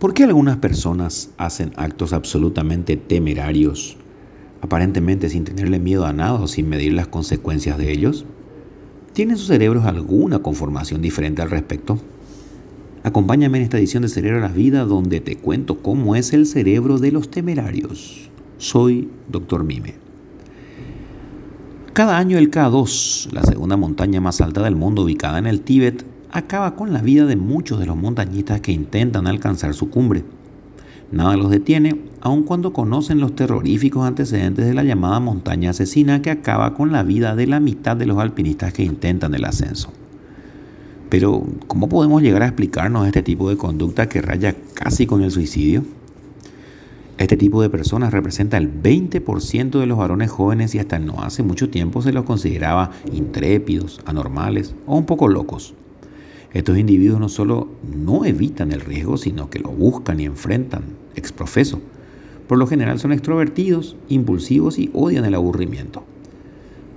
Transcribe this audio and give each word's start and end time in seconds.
¿Por 0.00 0.14
qué 0.14 0.24
algunas 0.24 0.56
personas 0.56 1.28
hacen 1.36 1.72
actos 1.76 2.14
absolutamente 2.14 2.96
temerarios, 2.96 3.98
aparentemente 4.62 5.28
sin 5.28 5.44
tenerle 5.44 5.78
miedo 5.78 6.06
a 6.06 6.14
nada 6.14 6.40
o 6.40 6.48
sin 6.48 6.70
medir 6.70 6.94
las 6.94 7.08
consecuencias 7.08 7.76
de 7.76 7.92
ellos? 7.92 8.24
¿Tienen 9.12 9.36
sus 9.36 9.48
cerebros 9.48 9.84
alguna 9.84 10.38
conformación 10.38 11.02
diferente 11.02 11.42
al 11.42 11.50
respecto? 11.50 11.98
Acompáñame 13.02 13.58
en 13.58 13.64
esta 13.64 13.76
edición 13.76 14.02
de 14.02 14.08
Cerebro 14.08 14.38
a 14.38 14.48
la 14.48 14.54
Vida 14.54 14.86
donde 14.86 15.20
te 15.20 15.36
cuento 15.36 15.82
cómo 15.82 16.16
es 16.16 16.32
el 16.32 16.46
cerebro 16.46 16.96
de 16.96 17.12
los 17.12 17.30
temerarios. 17.30 18.30
Soy 18.56 19.10
Dr. 19.28 19.64
Mime. 19.64 19.96
Cada 21.92 22.16
año 22.16 22.38
el 22.38 22.50
K2, 22.50 23.32
la 23.32 23.42
segunda 23.42 23.76
montaña 23.76 24.22
más 24.22 24.40
alta 24.40 24.62
del 24.62 24.76
mundo 24.76 25.02
ubicada 25.02 25.38
en 25.38 25.46
el 25.46 25.60
Tíbet, 25.60 26.06
acaba 26.32 26.76
con 26.76 26.92
la 26.92 27.02
vida 27.02 27.26
de 27.26 27.36
muchos 27.36 27.78
de 27.78 27.86
los 27.86 27.96
montañistas 27.96 28.60
que 28.60 28.72
intentan 28.72 29.26
alcanzar 29.26 29.74
su 29.74 29.90
cumbre. 29.90 30.24
Nada 31.12 31.36
los 31.36 31.50
detiene, 31.50 32.00
aun 32.20 32.44
cuando 32.44 32.72
conocen 32.72 33.18
los 33.18 33.34
terroríficos 33.34 34.06
antecedentes 34.06 34.66
de 34.66 34.74
la 34.74 34.84
llamada 34.84 35.18
montaña 35.18 35.70
asesina 35.70 36.22
que 36.22 36.30
acaba 36.30 36.74
con 36.74 36.92
la 36.92 37.02
vida 37.02 37.34
de 37.34 37.46
la 37.46 37.58
mitad 37.58 37.96
de 37.96 38.06
los 38.06 38.18
alpinistas 38.18 38.72
que 38.72 38.84
intentan 38.84 39.34
el 39.34 39.44
ascenso. 39.44 39.92
Pero, 41.08 41.44
¿cómo 41.66 41.88
podemos 41.88 42.22
llegar 42.22 42.42
a 42.44 42.46
explicarnos 42.46 43.06
este 43.06 43.22
tipo 43.22 43.50
de 43.50 43.56
conducta 43.56 44.08
que 44.08 44.22
raya 44.22 44.54
casi 44.74 45.06
con 45.06 45.22
el 45.22 45.32
suicidio? 45.32 45.82
Este 47.18 47.36
tipo 47.36 47.60
de 47.60 47.68
personas 47.68 48.12
representa 48.12 48.56
el 48.56 48.72
20% 48.72 49.80
de 49.80 49.86
los 49.86 49.98
varones 49.98 50.30
jóvenes 50.30 50.74
y 50.74 50.78
hasta 50.78 51.00
no 51.00 51.20
hace 51.22 51.42
mucho 51.42 51.68
tiempo 51.68 52.00
se 52.00 52.12
los 52.12 52.24
consideraba 52.24 52.92
intrépidos, 53.12 54.00
anormales 54.06 54.76
o 54.86 54.96
un 54.96 55.04
poco 55.04 55.26
locos. 55.26 55.74
Estos 56.52 56.78
individuos 56.78 57.20
no 57.20 57.28
solo 57.28 57.68
no 57.82 58.24
evitan 58.24 58.72
el 58.72 58.80
riesgo, 58.80 59.16
sino 59.16 59.50
que 59.50 59.60
lo 59.60 59.70
buscan 59.70 60.18
y 60.18 60.24
enfrentan, 60.24 60.82
exprofeso. 61.14 61.80
Por 62.48 62.58
lo 62.58 62.66
general 62.66 62.98
son 62.98 63.12
extrovertidos, 63.12 63.96
impulsivos 64.08 64.78
y 64.78 64.90
odian 64.92 65.24
el 65.24 65.36
aburrimiento. 65.36 66.02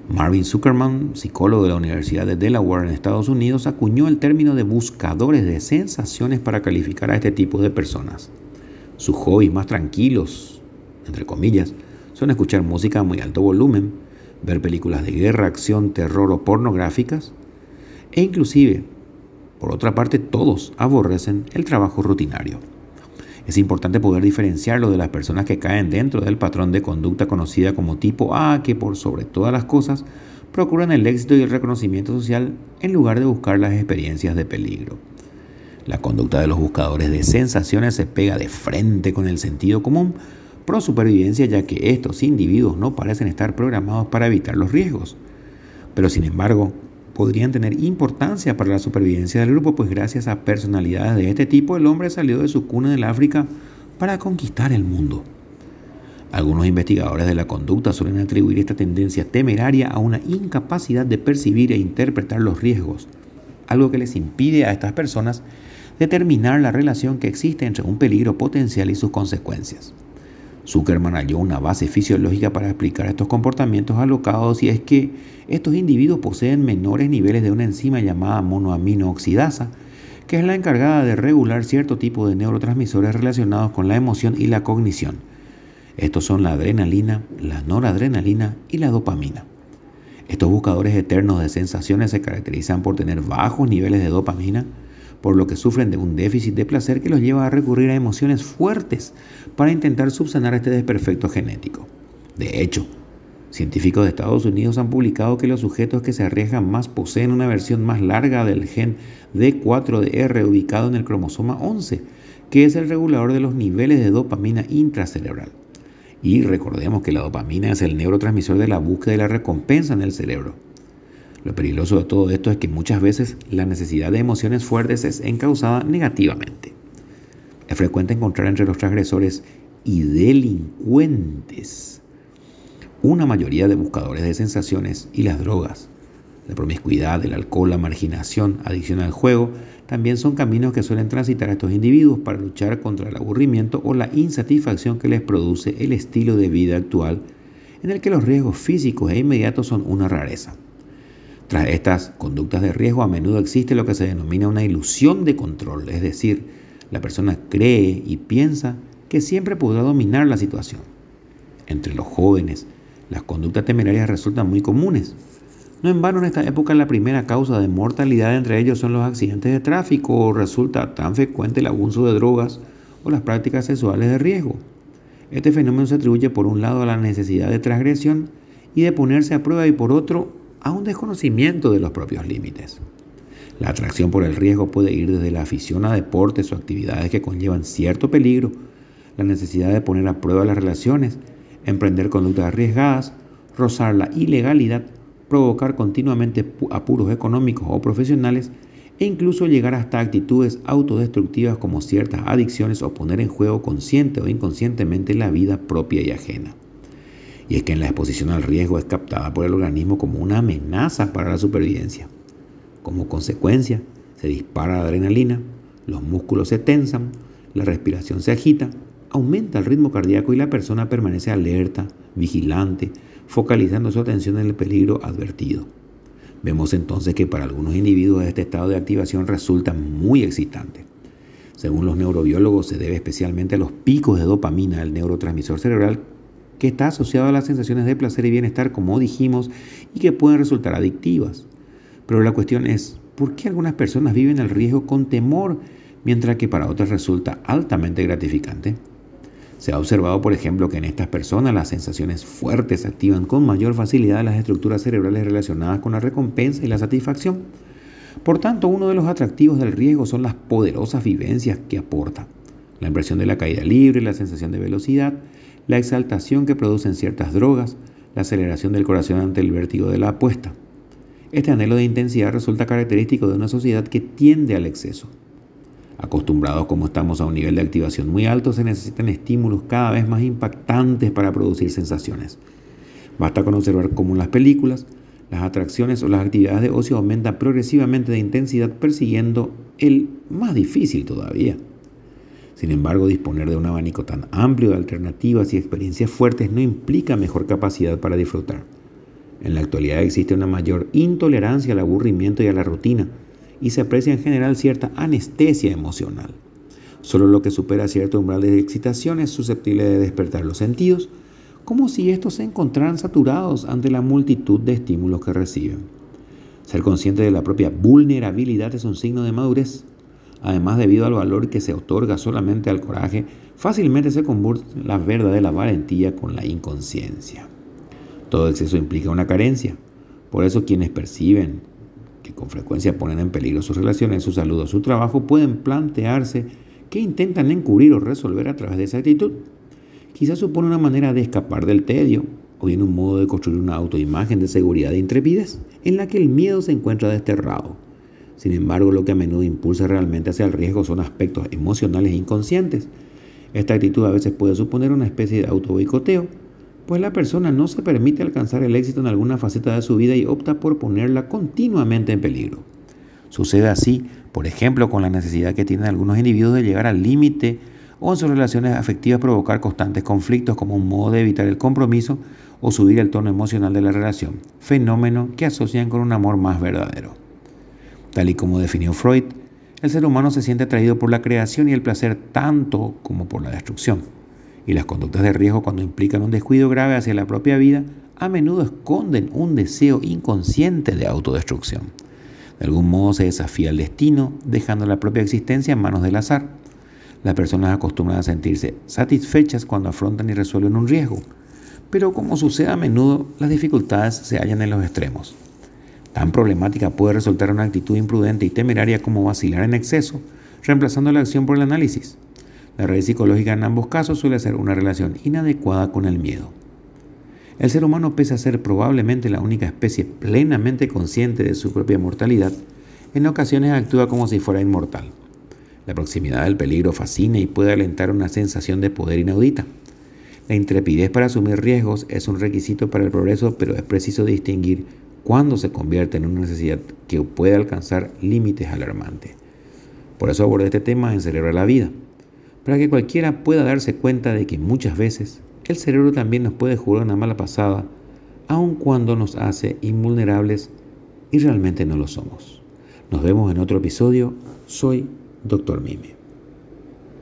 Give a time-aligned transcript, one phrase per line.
[0.10, 4.64] Marvin Zuckerman, psicólogo de la Universidad de Delaware en Estados Unidos, acuñó el término de
[4.64, 8.32] buscadores de sensaciones para calificar a este tipo de personas.
[8.98, 10.62] Sus hobbies más tranquilos,
[11.06, 11.74] entre comillas,
[12.14, 13.94] son escuchar música a muy alto volumen,
[14.42, 17.32] ver películas de guerra, acción, terror o pornográficas,
[18.12, 18.84] e inclusive
[19.64, 22.60] por otra parte, todos aborrecen el trabajo rutinario.
[23.48, 27.72] Es importante poder diferenciarlo de las personas que caen dentro del patrón de conducta conocida
[27.74, 30.04] como tipo A, que por sobre todas las cosas
[30.52, 34.98] procuran el éxito y el reconocimiento social en lugar de buscar las experiencias de peligro.
[35.86, 40.16] La conducta de los buscadores de sensaciones se pega de frente con el sentido común
[40.66, 45.16] pro supervivencia ya que estos individuos no parecen estar programados para evitar los riesgos.
[45.96, 46.74] Pero sin embargo,
[47.14, 51.78] podrían tener importancia para la supervivencia del grupo, pues gracias a personalidades de este tipo
[51.78, 53.46] el hombre salió de su cuna en el África
[54.00, 55.24] para conquistar el mundo.
[56.32, 61.72] Algunos investigadores de la conducta suelen atribuir esta tendencia temeraria a una incapacidad de percibir
[61.72, 63.08] e interpretar los riesgos,
[63.68, 65.44] algo que les impide a estas personas
[66.00, 69.94] determinar la relación que existe entre un peligro potencial y sus consecuencias.
[70.66, 75.12] Zuckerman halló una base fisiológica para explicar estos comportamientos alocados y es que
[75.48, 79.70] estos individuos poseen menores niveles de una enzima llamada monoamino oxidasa,
[80.28, 84.48] que es la encargada de regular cierto tipo de neurotransmisores relacionados con la emoción y
[84.48, 85.18] la cognición.
[85.98, 89.46] Estos son la adrenalina, la noradrenalina y la dopamina.
[90.30, 94.66] Estos buscadores eternos de sensaciones se caracterizan por tener bajos niveles de dopamina,
[95.24, 97.96] por lo que sufren de un déficit de placer que los lleva a recurrir a
[97.96, 99.14] emociones fuertes
[99.56, 101.88] para intentar subsanar este desperfecto genético.
[102.36, 102.86] De hecho,
[103.50, 107.48] científicos de Estados Unidos han publicado que los sujetos que se arriesgan más poseen una
[107.48, 108.98] versión más larga del gen
[109.34, 112.02] D4DR ubicado en el cromosoma 11,
[112.50, 115.54] que es el regulador de los niveles de dopamina intracerebral.
[116.22, 120.02] Y recordemos que la dopamina es el neurotransmisor de la búsqueda y la recompensa en
[120.02, 120.54] el cerebro.
[121.44, 125.20] Lo peligroso de todo esto es que muchas veces la necesidad de emociones fuertes es
[125.20, 126.74] encausada negativamente.
[127.68, 129.44] Es frecuente encontrar entre los transgresores
[129.84, 132.02] y delincuentes
[133.02, 135.90] una mayoría de buscadores de sensaciones y las drogas.
[136.48, 139.52] La promiscuidad, el alcohol, la marginación, adicción al juego,
[139.86, 144.10] también son caminos que suelen transitar estos individuos para luchar contra el aburrimiento o la
[144.14, 147.22] insatisfacción que les produce el estilo de vida actual
[147.84, 150.56] en el que los riesgos físicos e inmediatos son una rareza.
[151.48, 155.36] Tras estas conductas de riesgo a menudo existe lo que se denomina una ilusión de
[155.36, 156.46] control, es decir,
[156.90, 158.76] la persona cree y piensa
[159.10, 160.82] que siempre podrá dominar la situación.
[161.68, 162.66] Entre los jóvenes,
[163.10, 165.16] las conductas temerarias resultan muy comunes.
[165.82, 169.04] No en vano en esta época la primera causa de mortalidad entre ellos son los
[169.04, 172.60] accidentes de tráfico o resulta tan frecuente el abuso de drogas
[173.04, 174.56] o las prácticas sexuales de riesgo.
[175.30, 178.30] Este fenómeno se atribuye por un lado a la necesidad de transgresión
[178.76, 180.32] y de ponerse a prueba y por otro
[180.64, 182.80] a un desconocimiento de los propios límites.
[183.60, 187.22] La atracción por el riesgo puede ir desde la afición a deportes o actividades que
[187.22, 188.52] conllevan cierto peligro,
[189.18, 191.20] la necesidad de poner a prueba las relaciones,
[191.66, 193.14] emprender conductas arriesgadas,
[193.58, 194.84] rozar la ilegalidad,
[195.28, 198.52] provocar continuamente apuros económicos o profesionales
[199.00, 204.28] e incluso llegar hasta actitudes autodestructivas como ciertas adicciones o poner en juego consciente o
[204.28, 206.56] inconscientemente la vida propia y ajena
[207.50, 210.40] y es que en la exposición al riesgo es captada por el organismo como una
[210.40, 212.08] amenaza para la supervivencia.
[212.82, 213.82] Como consecuencia,
[214.16, 215.42] se dispara la adrenalina,
[215.86, 217.12] los músculos se tensan,
[217.54, 218.70] la respiración se agita,
[219.10, 222.92] aumenta el ritmo cardíaco y la persona permanece alerta, vigilante,
[223.28, 225.66] focalizando su atención en el peligro advertido.
[226.42, 230.86] Vemos entonces que para algunos individuos este estado de activación resulta muy excitante.
[231.56, 236.00] Según los neurobiólogos, se debe especialmente a los picos de dopamina, el neurotransmisor cerebral
[236.64, 239.52] que está asociado a las sensaciones de placer y bienestar, como dijimos,
[239.94, 241.46] y que pueden resultar adictivas.
[242.06, 245.60] Pero la cuestión es, ¿por qué algunas personas viven el riesgo con temor,
[246.06, 248.76] mientras que para otras resulta altamente gratificante?
[249.58, 253.74] Se ha observado, por ejemplo, que en estas personas las sensaciones fuertes activan con mayor
[253.74, 257.40] facilidad las estructuras cerebrales relacionadas con la recompensa y la satisfacción.
[258.24, 262.26] Por tanto, uno de los atractivos del riesgo son las poderosas vivencias que aporta.
[262.80, 265.14] La impresión de la caída libre, la sensación de velocidad,
[265.68, 267.78] la exaltación que producen ciertas drogas,
[268.16, 270.54] la aceleración del corazón ante el vértigo de la apuesta.
[271.32, 275.08] Este anhelo de intensidad resulta característico de una sociedad que tiende al exceso.
[275.98, 280.08] Acostumbrados como estamos a un nivel de activación muy alto, se necesitan estímulos cada vez
[280.08, 282.38] más impactantes para producir sensaciones.
[283.18, 284.86] Basta con observar cómo en las películas,
[285.32, 291.06] las atracciones o las actividades de ocio aumentan progresivamente de intensidad persiguiendo el más difícil
[291.06, 291.58] todavía.
[292.56, 297.16] Sin embargo, disponer de un abanico tan amplio de alternativas y experiencias fuertes no implica
[297.16, 298.64] mejor capacidad para disfrutar.
[299.42, 303.08] En la actualidad existe una mayor intolerancia al aburrimiento y a la rutina,
[303.60, 306.32] y se aprecia en general cierta anestesia emocional.
[307.02, 311.10] Solo lo que supera cierto umbral de excitación es susceptible de despertar los sentidos,
[311.66, 315.80] como si estos se encontraran saturados ante la multitud de estímulos que reciben.
[316.66, 319.84] Ser consciente de la propia vulnerabilidad es un signo de madurez.
[320.44, 323.26] Además, debido al valor que se otorga solamente al coraje,
[323.56, 327.48] fácilmente se convierte la verdadera valentía con la inconsciencia.
[328.30, 329.78] Todo exceso implica una carencia.
[330.30, 331.62] Por eso quienes perciben
[332.24, 336.46] que con frecuencia ponen en peligro sus relaciones, su salud o su trabajo, pueden plantearse
[336.90, 339.32] qué intentan encubrir o resolver a través de esa actitud.
[340.14, 342.26] Quizás supone una manera de escapar del tedio
[342.60, 346.18] o bien un modo de construir una autoimagen de seguridad e intrepidez en la que
[346.18, 347.78] el miedo se encuentra desterrado.
[348.38, 352.88] Sin embargo, lo que a menudo impulsa realmente hacia el riesgo son aspectos emocionales inconscientes.
[353.54, 356.28] Esta actitud a veces puede suponer una especie de auto boicoteo
[356.86, 360.16] pues la persona no se permite alcanzar el éxito en alguna faceta de su vida
[360.16, 362.60] y opta por ponerla continuamente en peligro.
[363.30, 367.60] Sucede así, por ejemplo, con la necesidad que tienen algunos individuos de llegar al límite
[368.00, 372.18] o en sus relaciones afectivas provocar constantes conflictos como un modo de evitar el compromiso
[372.60, 376.60] o subir el tono emocional de la relación, fenómeno que asocian con un amor más
[376.60, 377.23] verdadero.
[378.14, 379.24] Tal y como definió Freud,
[379.82, 383.42] el ser humano se siente atraído por la creación y el placer tanto como por
[383.42, 384.04] la destrucción
[384.66, 387.84] y las conductas de riesgo cuando implican un descuido grave hacia la propia vida
[388.16, 391.84] a menudo esconden un deseo inconsciente de autodestrucción.
[392.60, 396.48] De algún modo se desafía el destino, dejando la propia existencia en manos del azar.
[397.24, 401.22] Las personas acostumbran a sentirse satisfechas cuando afrontan y resuelven un riesgo,
[401.90, 405.36] pero como sucede a menudo, las dificultades se hallan en los extremos.
[406.14, 410.22] Tan problemática puede resultar una actitud imprudente y temeraria como vacilar en exceso,
[410.64, 412.18] reemplazando la acción por el análisis.
[412.78, 416.50] La raíz psicológica en ambos casos suele ser una relación inadecuada con el miedo.
[417.60, 422.00] El ser humano, pese a ser probablemente la única especie plenamente consciente de su propia
[422.00, 422.52] mortalidad,
[423.14, 425.12] en ocasiones actúa como si fuera inmortal.
[425.86, 429.66] La proximidad del peligro fascina y puede alentar una sensación de poder inaudita.
[430.48, 434.86] La intrepidez para asumir riesgos es un requisito para el progreso, pero es preciso distinguir
[435.24, 439.36] cuándo se convierte en una necesidad que puede alcanzar límites alarmantes.
[440.18, 441.90] Por eso abordé este tema en Celebra la Vida
[442.64, 446.78] para que cualquiera pueda darse cuenta de que muchas veces el cerebro también nos puede
[446.78, 447.86] jugar una mala pasada,
[448.48, 450.70] aun cuando nos hace invulnerables
[451.32, 452.62] y realmente no lo somos.
[453.12, 454.34] Nos vemos en otro episodio.
[454.66, 455.08] Soy
[455.44, 455.82] Dr.
[455.82, 456.13] Mime.